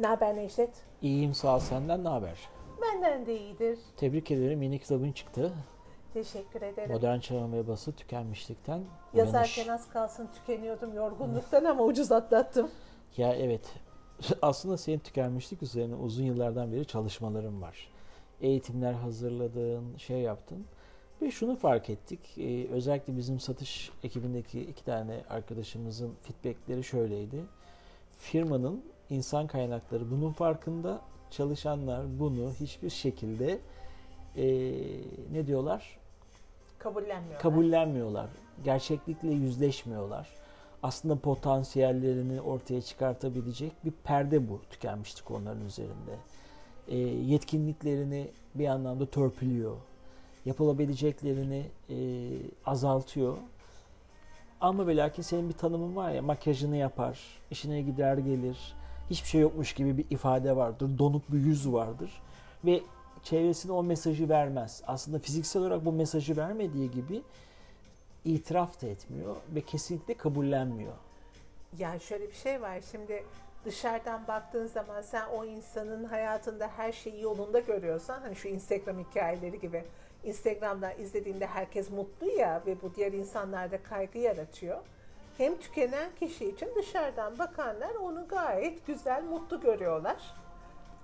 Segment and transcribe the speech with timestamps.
[0.00, 0.70] Ne haber Necdet?
[1.02, 2.48] İyiyim sağ ol senden ne haber?
[2.82, 3.78] Benden de iyidir.
[3.96, 5.52] Tebrik ederim yeni kitabın çıktı.
[6.14, 6.92] Teşekkür ederim.
[6.92, 8.82] Modern Çağın Vebası Tükenmişlikten
[9.14, 12.70] Yazarken az kalsın tükeniyordum yorgunluktan ama ucuz atlattım.
[13.16, 13.74] Ya evet
[14.42, 17.88] aslında senin tükenmişlik üzerine uzun yıllardan beri çalışmalarım var.
[18.40, 20.66] Eğitimler hazırladın, şey yaptın.
[21.22, 22.20] Ve şunu fark ettik.
[22.38, 27.44] Ee, özellikle bizim satış ekibindeki iki tane arkadaşımızın feedbackleri şöyleydi.
[28.18, 31.00] Firmanın insan kaynakları bunun farkında.
[31.30, 33.58] Çalışanlar bunu hiçbir şekilde
[34.36, 34.46] e,
[35.32, 35.98] ne diyorlar?
[36.78, 37.38] Kabullenmiyorlar.
[37.38, 38.30] Kabullenmiyorlar.
[38.64, 40.28] Gerçeklikle yüzleşmiyorlar.
[40.82, 46.16] Aslında potansiyellerini ortaya çıkartabilecek bir perde bu tükenmişlik onların üzerinde.
[46.88, 49.76] E, yetkinliklerini bir anlamda törpülüyor.
[50.44, 51.96] Yapılabileceklerini e,
[52.66, 53.36] azaltıyor.
[54.60, 57.20] Ama ve lakin senin bir tanımın var ya makyajını yapar,
[57.50, 58.74] işine gider gelir,
[59.10, 62.22] hiçbir şey yokmuş gibi bir ifade vardır, donuk bir yüz vardır
[62.64, 62.80] ve
[63.22, 64.82] çevresine o mesajı vermez.
[64.86, 67.22] Aslında fiziksel olarak bu mesajı vermediği gibi
[68.24, 70.92] itiraf da etmiyor ve kesinlikle kabullenmiyor.
[71.78, 73.24] Yani şöyle bir şey var şimdi
[73.64, 79.60] dışarıdan baktığın zaman sen o insanın hayatında her şeyi yolunda görüyorsan hani şu Instagram hikayeleri
[79.60, 79.84] gibi
[80.24, 84.78] Instagram'da izlediğinde herkes mutlu ya ve bu diğer insanlarda kaygı yaratıyor.
[85.40, 90.16] Hem tükenen kişi için dışarıdan bakanlar onu gayet güzel, mutlu görüyorlar.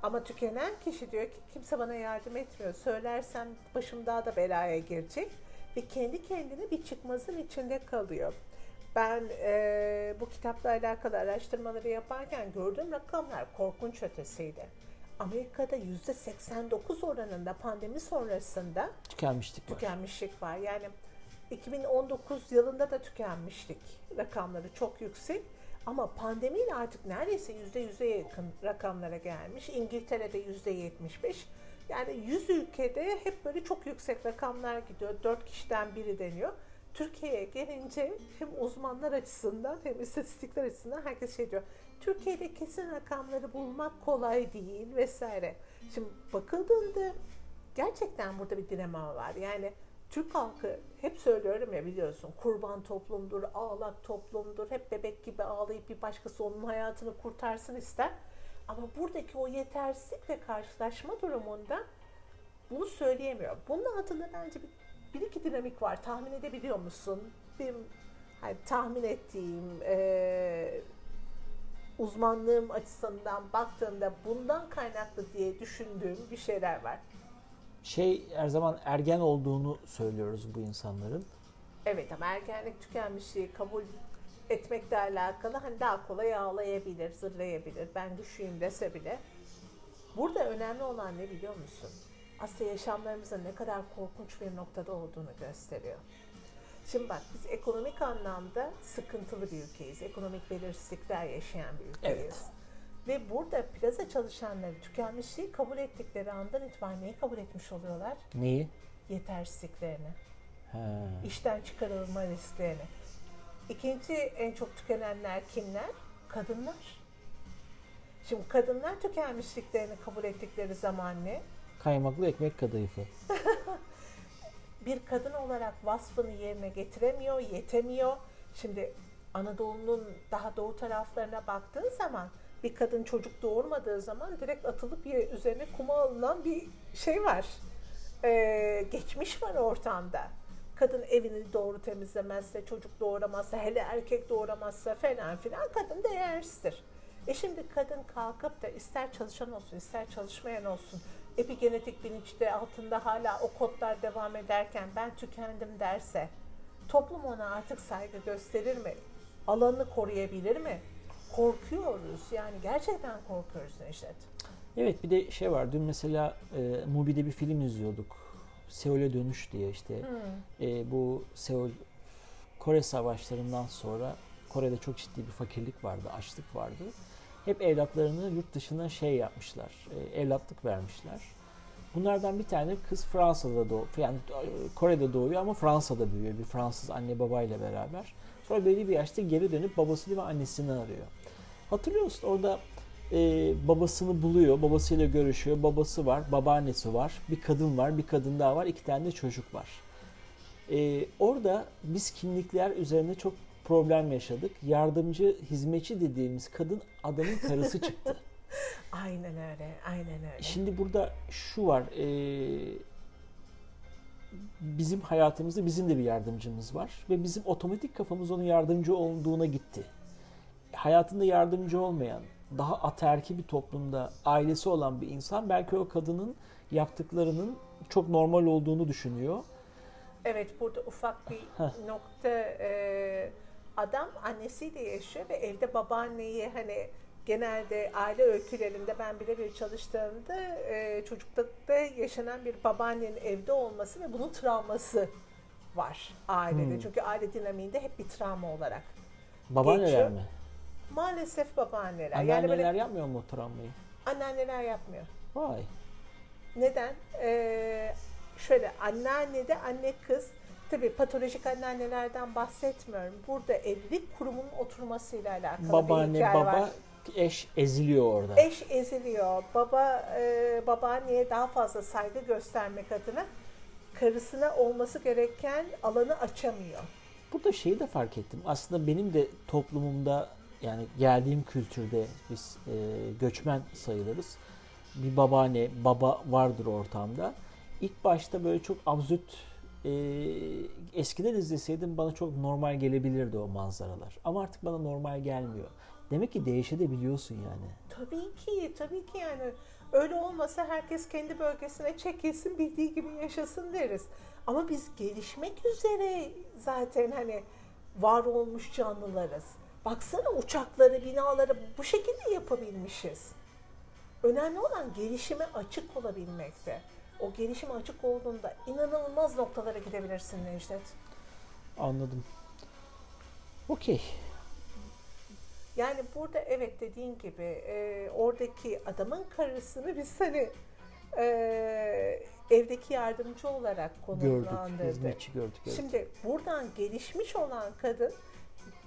[0.02, 2.74] Ama tükenen kişi diyor ki kimse bana yardım etmiyor.
[2.74, 5.30] Söylersem başım daha da belaya girecek
[5.76, 8.32] ve kendi kendine bir çıkmazın içinde kalıyor.
[8.96, 14.66] Ben e, bu kitapla alakalı araştırmaları yaparken gördüğüm rakamlar korkunç ötesiydi.
[15.18, 19.74] Amerika'da %89 oranında pandemi sonrasında Tükenmişlik var.
[19.74, 20.56] tükenmişlik var.
[20.56, 20.88] Yani
[21.50, 23.78] 2019 yılında da tükenmişlik
[24.16, 25.42] rakamları çok yüksek.
[25.86, 29.68] Ama pandemiyle artık neredeyse yüzde yüze yakın rakamlara gelmiş.
[29.68, 31.48] İngiltere'de yüzde 75.
[31.88, 35.14] Yani 100 ülkede hep böyle çok yüksek rakamlar gidiyor.
[35.22, 36.52] 4 kişiden biri deniyor.
[36.94, 41.62] Türkiye'ye gelince hem uzmanlar açısından hem istatistikler açısından herkes şey diyor.
[42.00, 45.54] Türkiye'de kesin rakamları bulmak kolay değil vesaire.
[45.94, 47.12] Şimdi bakıldığında
[47.74, 49.34] gerçekten burada bir dilema var.
[49.34, 49.72] Yani
[50.10, 54.70] Türk halkı hep söylüyorum ya biliyorsun kurban toplumdur, ağlak toplumdur.
[54.70, 58.12] Hep bebek gibi ağlayıp bir başkası onun hayatını kurtarsın ister.
[58.68, 61.82] Ama buradaki o yetersizlik ve karşılaşma durumunda
[62.70, 63.56] bunu söyleyemiyor.
[63.68, 64.68] Bunun altında bence bir,
[65.14, 66.02] bir iki dinamik var.
[66.02, 67.32] Tahmin edebiliyor musun?
[67.58, 67.76] Benim
[68.40, 70.80] hani tahmin ettiğim e,
[71.98, 76.98] uzmanlığım açısından baktığımda bundan kaynaklı diye düşündüğüm bir şeyler var.
[77.86, 81.24] Şey her zaman ergen olduğunu söylüyoruz bu insanların.
[81.86, 83.82] Evet ama ergenlik tükenmişliği kabul
[84.50, 87.88] etmekle alakalı hani daha kolay ağlayabilir, zırlayabilir.
[87.94, 89.18] Ben düşeyim dese bile.
[90.16, 91.90] Burada önemli olan ne biliyor musun?
[92.40, 95.98] Aslında yaşamlarımızın ne kadar korkunç bir noktada olduğunu gösteriyor.
[96.86, 100.02] Şimdi bak biz ekonomik anlamda sıkıntılı bir ülkeyiz.
[100.02, 102.22] Ekonomik belirsizlikler yaşayan bir ülkeyiz.
[102.22, 102.55] Evet.
[103.08, 108.16] Ve burada plaza çalışanları tükenmişliği kabul ettikleri andan itibaren neyi kabul etmiş oluyorlar?
[108.34, 108.68] Neyi?
[109.08, 110.08] Yetersizliklerini,
[110.72, 110.78] He.
[111.26, 112.82] işten çıkarılma risklerini.
[113.68, 115.90] İkinci en çok tükenenler kimler?
[116.28, 117.00] Kadınlar.
[118.28, 121.42] Şimdi kadınlar tükenmişliklerini kabul ettikleri zaman ne?
[121.78, 123.00] Kaymaklı ekmek kadayıfı.
[124.86, 128.16] Bir kadın olarak vasfını yerine getiremiyor, yetemiyor.
[128.54, 128.92] Şimdi
[129.34, 132.28] Anadolu'nun daha doğu taraflarına baktığın zaman
[132.66, 137.46] bir kadın çocuk doğurmadığı zaman direkt atılıp üzerine kuma alınan bir şey var.
[138.24, 140.28] Ee, geçmiş var ortamda.
[140.76, 146.84] Kadın evini doğru temizlemezse, çocuk doğuramazsa, hele erkek doğuramazsa falan filan kadın değersizdir.
[147.26, 151.00] E şimdi kadın kalkıp da ister çalışan olsun, ister çalışmayan olsun,
[151.38, 156.28] epigenetik bilinçte altında hala o kodlar devam ederken ben tükendim derse,
[156.88, 158.94] toplum ona artık saygı gösterir mi?
[159.46, 160.80] Alanını koruyabilir mi?
[161.32, 162.20] Korkuyoruz.
[162.32, 164.16] Yani gerçekten korkuyoruz Necdet.
[164.76, 168.16] Evet bir de şey var dün mesela e, Mubi'de bir film izliyorduk.
[168.68, 170.02] Seul'e dönüş diye işte
[170.60, 171.70] e, bu Seul
[172.58, 174.16] Kore savaşlarından sonra
[174.48, 176.84] Kore'de çok ciddi bir fakirlik vardı, açlık vardı.
[177.44, 181.20] Hep evlatlarını yurt dışına şey yapmışlar, e, evlatlık vermişler.
[181.96, 186.90] Bunlardan bir tane kız Fransa'da doğuyor, yani e, Kore'de doğuyor ama Fransa'da büyüyor bir Fransız
[186.90, 188.12] anne babayla beraber.
[188.48, 191.06] Sonra belli bir yaşta geri dönüp babasını ve annesini arıyor.
[191.70, 192.28] Hatırlıyor musun?
[192.28, 192.58] Orada
[193.12, 193.18] e,
[193.68, 195.62] babasını buluyor, babasıyla görüşüyor.
[195.62, 199.54] Babası var, babaannesi var, bir kadın var, bir kadın daha var, iki tane de çocuk
[199.54, 199.68] var.
[200.70, 203.32] E, orada biz kimlikler üzerine çok
[203.64, 204.50] problem yaşadık.
[204.66, 208.16] Yardımcı, hizmetçi dediğimiz kadın adamın karısı çıktı.
[208.92, 210.42] Aynen öyle, aynen öyle.
[210.42, 211.82] Şimdi burada şu var.
[211.82, 212.06] E,
[214.60, 219.84] bizim hayatımızda bizim de bir yardımcımız var ve bizim otomatik kafamız onun yardımcı olduğuna gitti.
[220.72, 222.22] Hayatında yardımcı olmayan,
[222.58, 226.36] daha ataerki bir toplumda ailesi olan bir insan belki o kadının
[226.70, 227.56] yaptıklarının
[227.88, 229.44] çok normal olduğunu düşünüyor.
[230.24, 231.40] Evet burada ufak bir
[231.86, 232.28] nokta
[232.60, 233.30] e,
[233.76, 236.88] adam annesiyle yaşıyor ve evde babaanneyi hani
[237.26, 244.32] genelde aile öykülerinde ben birebir çalıştığımda e, çocuklukta yaşanan bir babaannenin evde olması ve bunun
[244.32, 245.08] travması
[245.76, 246.74] var ailede.
[246.74, 246.80] Hmm.
[246.80, 248.82] Çünkü aile dinamiğinde hep bir travma olarak
[249.50, 250.10] Babaanneler geçiyor.
[250.10, 250.26] mi?
[250.90, 252.12] Maalesef babaanneler.
[252.12, 253.70] Anneanneler yani böyle, yapmıyor mu travmayı?
[254.06, 255.04] Anneanneler yapmıyor.
[255.34, 255.62] Vay.
[256.56, 256.94] Neden?
[257.22, 257.94] Ee,
[258.38, 260.30] şöyle anneanne de anne kız
[260.70, 263.14] Tabii patolojik anneannelerden bahsetmiyorum.
[263.28, 266.70] Burada evlilik kurumunun oturmasıyla alakalı Babaanne, bir hikaye baba, var.
[267.16, 268.40] Eş eziliyor orada.
[268.40, 269.42] Eş eziliyor.
[269.54, 273.26] Baba e, babaanneye daha fazla saygı göstermek adına
[273.94, 276.82] karısına olması gereken alanı açamıyor.
[277.32, 278.40] Burada şeyi de fark ettim.
[278.46, 280.28] Aslında benim de toplumumda
[280.62, 282.72] yani geldiğim kültürde biz e,
[283.20, 284.36] göçmen sayılırız.
[284.94, 287.34] Bir babaanne, baba vardır ortamda.
[287.80, 289.22] İlk başta böyle çok absürt
[289.84, 289.90] e,
[290.94, 294.18] eskiden izleseydim bana çok normal gelebilirdi o manzaralar.
[294.24, 295.68] Ama artık bana normal gelmiyor.
[296.10, 297.70] Demek ki değişebiliyorsun yani.
[297.90, 299.52] Tabii ki, tabii ki yani.
[299.92, 304.04] Öyle olmasa herkes kendi bölgesine çekilsin, bildiği gibi yaşasın deriz.
[304.46, 307.42] Ama biz gelişmek üzere zaten hani
[307.98, 309.44] var olmuş canlılarız.
[309.84, 313.32] Baksana uçakları, binaları bu şekilde yapabilmişiz.
[314.22, 316.82] Önemli olan gelişime açık olabilmekte
[317.20, 320.82] o gelişim açık olduğunda inanılmaz noktalara gidebilirsin Necdet.
[321.78, 322.24] Anladım.
[323.68, 324.02] Okey.
[325.76, 330.48] Yani burada evet dediğin gibi e, oradaki adamın karısını biz hani
[331.18, 334.78] e, evdeki yardımcı olarak konumlandırdık.
[334.78, 335.60] Gördük, hizmetçi gördük.
[335.66, 335.76] Evet.
[335.76, 338.12] Şimdi buradan gelişmiş olan kadın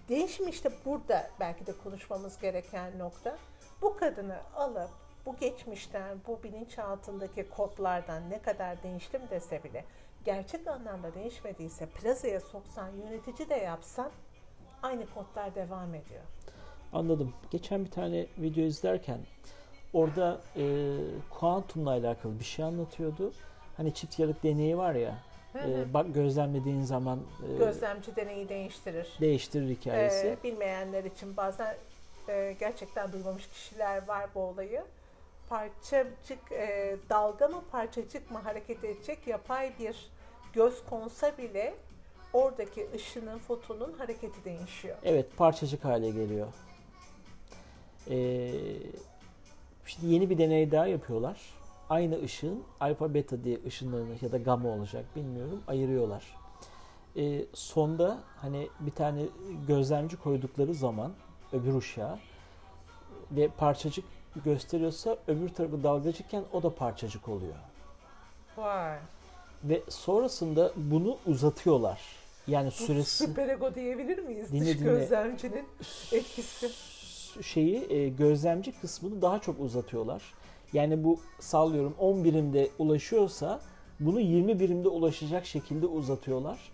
[0.09, 3.37] değişmiş de burada belki de konuşmamız gereken nokta
[3.81, 4.89] bu kadını alıp
[5.25, 9.85] bu geçmişten, bu bilinçaltındaki kodlardan ne kadar değiştim dese bile
[10.25, 14.11] gerçek anlamda değişmediyse plazaya soksan, yönetici de yapsan
[14.83, 16.23] aynı kodlar devam ediyor.
[16.93, 17.33] Anladım.
[17.51, 19.19] Geçen bir tane video izlerken
[19.93, 20.95] orada e,
[21.29, 23.33] kuantumla alakalı bir şey anlatıyordu.
[23.77, 25.17] Hani çift yarık deneyi var ya.
[25.55, 27.19] E, bak gözlemlediğin zaman
[27.53, 29.07] e, gözlemci deneyi değiştirir.
[29.21, 30.27] Değiştirir hikayesi.
[30.27, 31.75] E, bilmeyenler için bazen
[32.27, 34.83] e, gerçekten duymamış kişiler var bu olayı
[35.49, 40.09] parçacık e, dalga mı parçacık mı hareket edecek yapay bir
[40.53, 41.73] göz konsa bile
[42.33, 44.97] oradaki ışının fotonun hareketi değişiyor.
[45.03, 46.47] Evet parçacık hale geliyor.
[48.09, 48.51] Ee,
[49.85, 51.39] şimdi yeni bir deney daha yapıyorlar.
[51.89, 56.23] Aynı ışığın alfa beta diye ışınlarını ya da gamma olacak bilmiyorum ayırıyorlar.
[57.17, 59.21] Ee, sonda hani bir tane
[59.67, 61.11] gözlemci koydukları zaman
[61.53, 62.19] öbür ışığa
[63.31, 64.05] ve parçacık
[64.45, 67.55] gösteriyorsa öbür tarafı dalgacıkken o da parçacık oluyor.
[68.57, 68.97] Vay.
[69.63, 72.01] Ve sonrasında bunu uzatıyorlar.
[72.47, 73.25] Yani süresi...
[73.25, 74.51] Süper ego diyebilir miyiz?
[74.51, 74.89] Dinle, Dış dinle.
[74.91, 75.65] gözlemcinin
[76.11, 76.69] etkisi.
[77.41, 80.33] Şeyi e, gözlemci kısmını daha çok uzatıyorlar.
[80.73, 83.59] Yani bu sallıyorum 10 birimde ulaşıyorsa
[83.99, 86.71] bunu 20 birimde ulaşacak şekilde uzatıyorlar.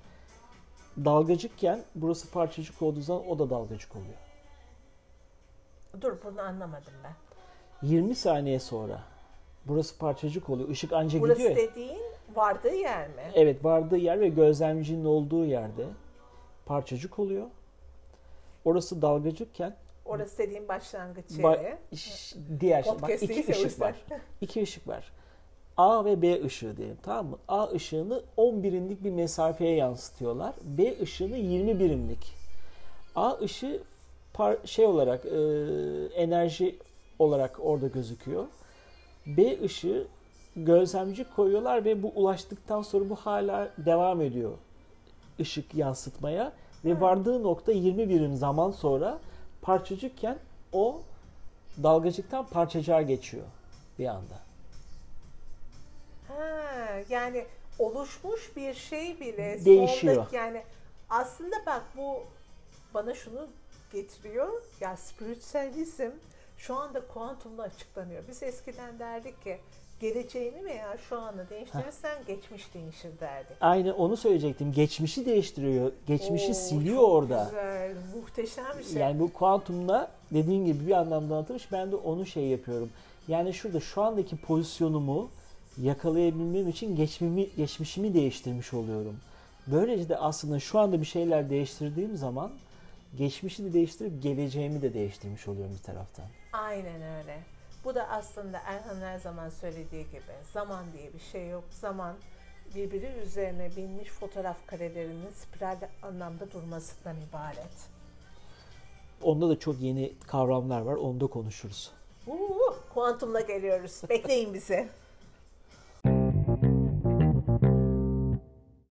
[1.05, 4.17] Dalgacıkken burası parçacık olduğu zaman o da dalgacık oluyor.
[6.01, 7.13] Dur bunu anlamadım ben.
[7.87, 9.03] 20 saniye sonra
[9.65, 10.69] burası parçacık oluyor.
[10.69, 11.55] Işık anca burası gidiyor.
[11.55, 12.01] Burası dediğin
[12.35, 13.31] vardığı yer mi?
[13.33, 15.85] Evet vardığı yer ve gözlemcinin olduğu yerde
[16.65, 17.47] parçacık oluyor.
[18.65, 19.75] Orası dalgacıkken
[20.05, 21.41] Orası dediğim başlangıç yeri.
[21.43, 21.77] Ba-
[22.59, 22.93] diğer şey.
[23.01, 23.95] Bak iki ışık var.
[24.41, 25.11] İki ışık var.
[25.77, 27.37] A ve B ışığı diyelim tamam mı?
[27.47, 30.53] A ışığını 10 birimlik bir mesafeye yansıtıyorlar.
[30.63, 32.33] B ışığını 20 birimlik.
[33.15, 33.81] A ışığı
[34.33, 35.37] par- şey olarak e,
[36.21, 36.75] enerji
[37.19, 38.45] olarak orada gözüküyor.
[39.25, 40.07] B ışığı
[40.55, 44.51] gözlemci koyuyorlar ve bu ulaştıktan sonra bu hala devam ediyor
[45.39, 46.51] ışık yansıtmaya
[46.85, 49.19] ve vardığı nokta 20 birim zaman sonra
[49.65, 50.37] parçacıkken
[50.71, 51.01] o
[51.83, 53.45] dalgacıktan parçacığa geçiyor
[53.99, 54.39] bir anda.
[56.27, 56.43] Ha,
[57.09, 57.45] yani
[57.79, 60.15] oluşmuş bir şey bile değişiyor.
[60.15, 60.63] Sondaki, yani
[61.09, 62.23] aslında bak bu
[62.93, 63.47] bana şunu
[63.93, 64.63] getiriyor.
[64.81, 66.11] Ya spiritüalizm
[66.57, 68.23] şu anda kuantumla açıklanıyor.
[68.27, 69.59] Biz eskiden derdik ki
[70.01, 73.53] geleceğini veya şu anı değiştirirsen geçmiş değişir derdi.
[73.61, 74.71] Aynı onu söyleyecektim.
[74.71, 75.91] Geçmişi değiştiriyor.
[76.07, 77.43] Geçmişi Oo, siliyor çok orada.
[77.49, 79.01] Güzel, muhteşem bir şey.
[79.01, 81.71] Yani bu kuantumda dediğin gibi bir anlamda anlatılmış.
[81.71, 82.89] Ben de onu şey yapıyorum.
[83.27, 85.29] Yani şurada şu andaki pozisyonumu
[85.81, 89.19] yakalayabilmem için geçmimi, geçmişimi değiştirmiş oluyorum.
[89.67, 92.51] Böylece de aslında şu anda bir şeyler değiştirdiğim zaman
[93.17, 96.25] geçmişi de değiştirip geleceğimi de değiştirmiş oluyorum bir taraftan.
[96.53, 97.54] Aynen öyle.
[97.85, 101.63] Bu da aslında Erhan her zaman söylediği gibi zaman diye bir şey yok.
[101.71, 102.15] Zaman
[102.75, 107.89] birbiri üzerine binmiş fotoğraf karelerinin spiral anlamda durmasından ibaret.
[109.21, 110.95] Onda da çok yeni kavramlar var.
[110.95, 111.91] Onu da konuşuruz.
[112.27, 114.01] Uuu, kuantumla geliyoruz.
[114.09, 114.89] Bekleyin bizi.